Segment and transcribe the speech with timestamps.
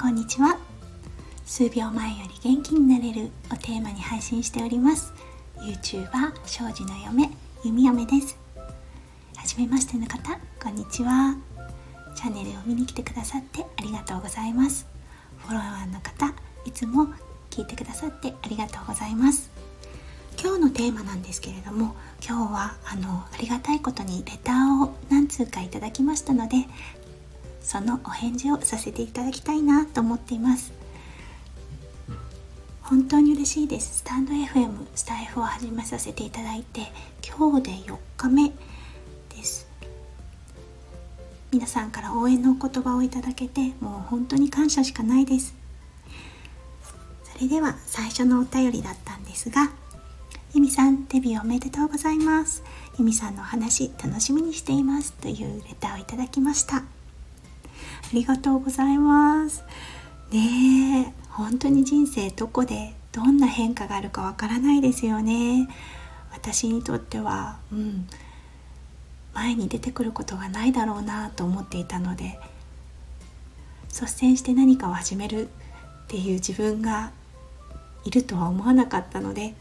[0.00, 0.58] こんにちは。
[1.44, 5.12] 数秒前より元気になれるをテーマに配信しております。
[5.58, 7.30] YouTuber 庄司の嫁
[7.62, 8.38] 弓嫁です。
[9.36, 11.36] 初めましての方こんにちは。
[12.16, 14.86] チャンネルを見に来てくださってありがとうございます。
[15.36, 17.08] フォロワーの方いつも
[17.50, 19.50] 聞いてくださってありがとうございます。
[20.42, 21.94] 今日のテーマなんですけれども
[22.26, 26.56] 今日はあのありがたいことにレターを何通かいただきましたので
[27.62, 30.72] そのお返事をさせていただきたいなと思っています。
[32.82, 33.98] 本当に嬉しいです。
[33.98, 36.90] スタンド FM スタイフを始めさせていただいて
[37.24, 39.68] 今日で4日目です。
[41.52, 45.54] 皆さんから応援のお言葉をいただけてもう本当に感謝しかないです。
[47.32, 49.70] それでは最初のお便りだったんですが
[50.52, 52.64] ゆみさんデビューおめでとうございます。
[52.98, 55.12] ゆみさんのお話楽しみにしています。
[55.12, 56.82] というレターをいただきました。
[58.12, 59.64] りがとうございます。
[60.32, 65.68] ねえ本当に人生どこでどんな変化があるかわからないですよね。
[66.32, 68.06] 私にとってはうん
[69.34, 72.38] 前に出てくることがないだろうなと思っていたので
[73.88, 75.48] 率先して何かを始めるっ
[76.08, 77.12] ていう自分が
[78.04, 79.54] いるとは思わなかったので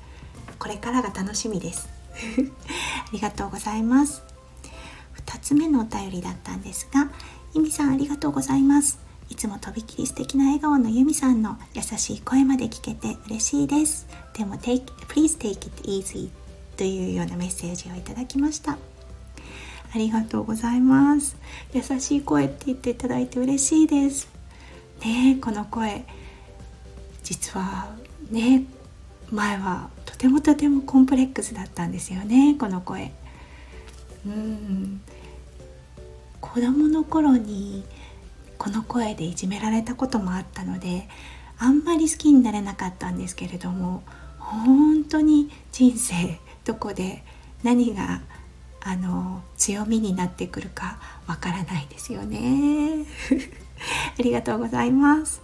[0.58, 1.90] これからが楽しみです。
[3.08, 4.24] ありがとうございます。
[5.26, 7.12] 2つ目のお便りだったんですが
[7.56, 9.00] ゆみさんありがとうございます。
[9.28, 14.08] いつもとびきり素敵な笑顔のユミさんの優しい声まで聞けて嬉しいです。
[14.38, 16.30] でも take, please take it easy
[16.78, 18.74] というようなメッセージをいただきました。
[18.74, 18.78] あ
[19.98, 21.38] りがとうございます。
[21.74, 24.30] 優しい声って言っていただいて嬉しいです。
[25.04, 26.06] ねこの声
[27.24, 27.96] 実は
[28.30, 28.66] ね
[29.32, 33.12] 前はとてもとてもコンプレックスだったんですよねこの声。
[34.26, 35.02] うん
[36.54, 37.84] 子供の頃に
[38.58, 41.08] この声でいじめられたこともあったので
[41.58, 44.04] あんまり好きになれなかったんですけれども
[44.38, 47.24] 本当に人生どこで
[47.64, 48.22] 何が
[48.82, 53.06] あの強みになってくるかわからないですよね。
[54.18, 55.42] ありがとうございます。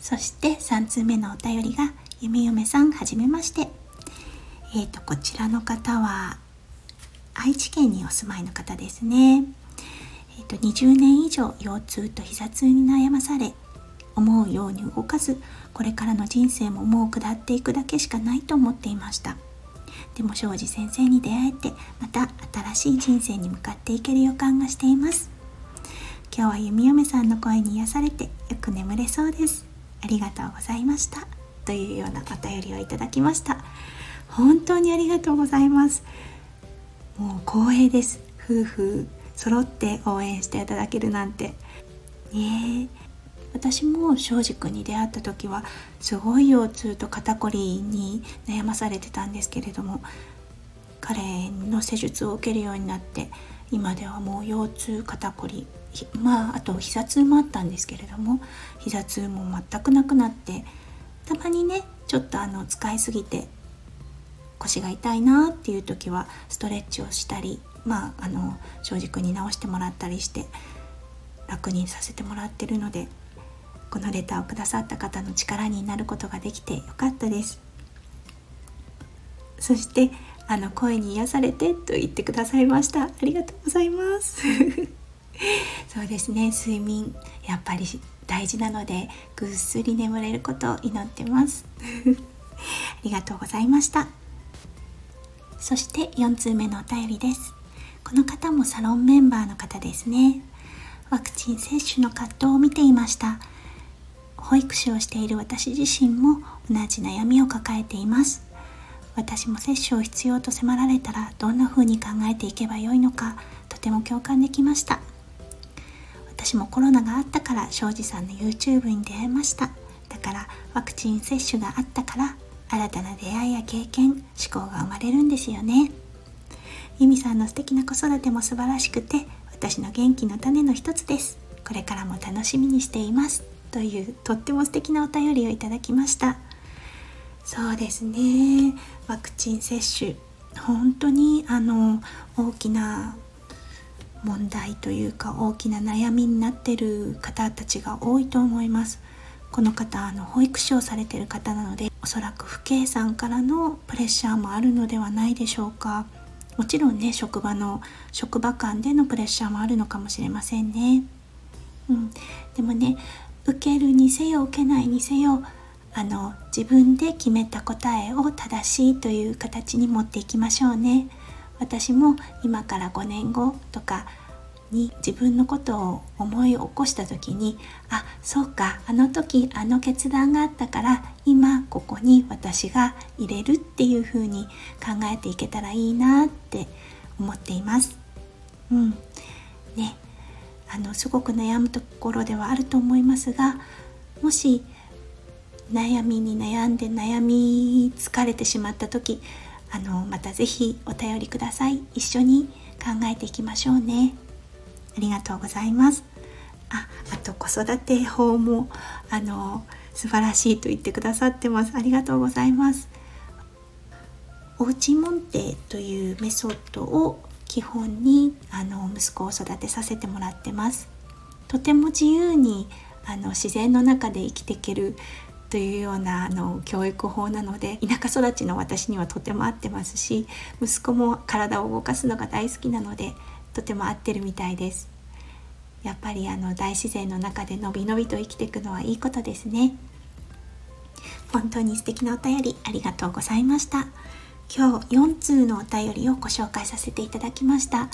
[0.00, 3.70] そして3通目のお便りがゆみゆめさんはじめまして。
[4.74, 6.38] えーとこちらの方は
[7.40, 9.44] 愛知県にお住まいの方ですね。
[10.38, 13.54] えーと、20年以上腰痛と膝痛に悩まされ
[14.16, 15.40] 思うように動かず
[15.72, 19.36] これからの人生ももう下っていくだけしかないと思っていました。
[20.16, 22.28] でも庄司先生に出会えてまた
[22.74, 25.30] 新しい人生に向かっていける予感がしています。
[26.36, 29.64] 今日は弓嫁さんの声に癒されてよく眠れそうです。
[30.02, 31.26] ありがとうございました。
[31.64, 33.58] というようなお便りをいただきました。
[34.28, 36.02] 本当にありがとうございます。
[37.18, 38.20] もう光栄です。
[38.44, 41.52] 夫婦揃って応援していただけるなんて。
[42.32, 42.88] ね
[43.54, 45.64] 私も庄司君に出会った時は
[46.00, 50.02] すごい腰痛と肩こりに悩まされてたんですけれども
[51.00, 53.30] 彼の施術を受けるようになって
[53.70, 55.66] 今ではもう腰痛肩こり
[56.20, 58.40] まああと膝痛もあったんですけれども
[58.78, 60.64] 膝痛も全くなくなって
[61.24, 63.48] たまにねちょっとあの使いすぎて
[64.58, 70.46] 腰が痛いなっていう時はストレッチをしたりまああの正直に直してもらったりして
[71.48, 73.08] 楽にさせてもらってるので
[73.90, 77.60] このレターをくださった方の力になることができてよかったです。
[79.58, 80.10] そして
[80.46, 83.04] あの声に癒されてと言ってくださいました。
[83.04, 84.42] ありがとうございます。
[85.88, 86.50] そうですね。
[86.50, 87.14] 睡眠
[87.46, 87.86] やっぱり
[88.26, 91.64] 大事なのでぐっすり眠れることを祈ってます。
[91.78, 94.08] ありがとうございました。
[95.58, 97.54] そして4通目のお便りです。
[98.04, 100.42] この方もサロンメンバーの方ですね。
[101.10, 103.38] ワクチン接種の葛藤を見ていました。
[104.36, 108.46] 保育士をしている私自身も同じ悩みを抱えています。
[109.16, 113.36] 私も接種を必要と迫られたらどんな風に考えていけばよいのか
[113.68, 115.00] とても共感できました。
[116.28, 119.70] 私もコロナがあったから庄司さんの YouTube に出会いました。
[120.08, 122.36] だからワクチン接種があったから
[122.70, 124.22] 新たな出会いや経験思
[124.52, 125.90] 考が生まれるんですよね。
[126.98, 131.38] 由美さんの素敵な子育ても素晴らしくて私の元気の種の一つです。
[131.66, 133.44] これからも楽しみにしています。
[133.70, 136.38] というとっても素敵なお便りをいただきました。
[137.44, 138.74] そうですね。
[139.06, 140.16] ワクチン接種
[140.60, 142.02] 本当にあの
[142.36, 143.16] 大きな
[144.24, 149.00] 問題というか大きな悩みになってる方たちが多いと思います。
[149.50, 156.06] この方あの保育士をされてる方なのでおそらく不敬さんからのプレッシャーもあるのではないでしょうか。
[156.56, 157.80] もちろんね職場の
[158.10, 161.04] 職場間でのプレッシャーもあるのかもしれませんね。
[161.88, 162.10] うん、
[162.56, 162.96] でもね
[163.46, 165.42] 受けるにせよ受けないにせよ
[165.94, 171.08] あの自分で決めた答えを正しいという形に持っていきましょうね。
[171.58, 174.06] 私も今から5年後とか
[174.70, 177.58] に自分のことを思い起こした時に
[177.90, 184.44] あそうかあの時あの決断があったから今ここに私が入れるっていう風に
[184.84, 186.66] 考えていけたらいいなって
[187.18, 187.98] 思っています。
[188.70, 188.90] うん。
[189.76, 189.96] ね。
[190.70, 193.56] あのすごく悩むところではあると思いますが
[194.20, 194.62] もし
[195.72, 199.22] 悩みに悩んで悩み疲れてしまった時
[199.70, 201.82] あのまた是非お便りください。
[201.94, 202.48] 一緒に
[202.82, 204.14] 考えていきましょうね。
[204.98, 206.02] ありがとうございます。
[206.70, 208.68] ああと子育て法も
[209.10, 209.64] あの
[209.94, 211.72] 素晴らしいと言ってくださってます。
[211.76, 212.88] ありがとうございます。
[214.58, 220.88] おうちモンテというメソッドを基本にあの息子を育てさせてもらってます。
[221.46, 222.68] とても自由に
[223.06, 224.96] あの自然の中で生きていける
[225.48, 230.26] というようなあの教育法なので田舎育ちの私にはとても合ってますし
[230.60, 233.14] 息子も体を動かすのが大好きなので
[233.54, 234.88] とても合ってるみたいです。
[235.82, 239.76] やっぱりあの大自然の中でのびのびと生きていくのはいいことですね。
[241.32, 243.86] 本当に素敵なお便りありがとうございました。
[244.54, 247.88] 今日4通のお便りをご紹介させていただきました。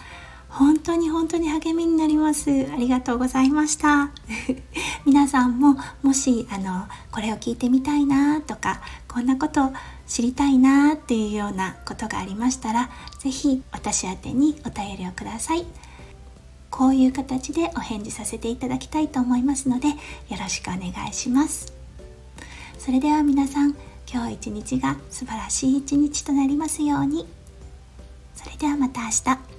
[0.49, 2.51] 本当に本当に励みになります。
[2.73, 4.11] ありがとうございました。
[5.07, 9.71] 皆さんももしあのこれを聞いてみたいなとかこんなこと
[10.07, 15.67] 知りたいなっていうようなことがありましたら是非私宛にお便りをください。
[16.71, 19.95] こういう形でお返事させていただきたいと思いますのでよ
[20.41, 21.73] ろしくお願いします。
[22.79, 23.77] それでは皆さん
[24.13, 27.27] 今日一日が素晴らしい一日となりますように。
[28.35, 29.54] それではまた明日。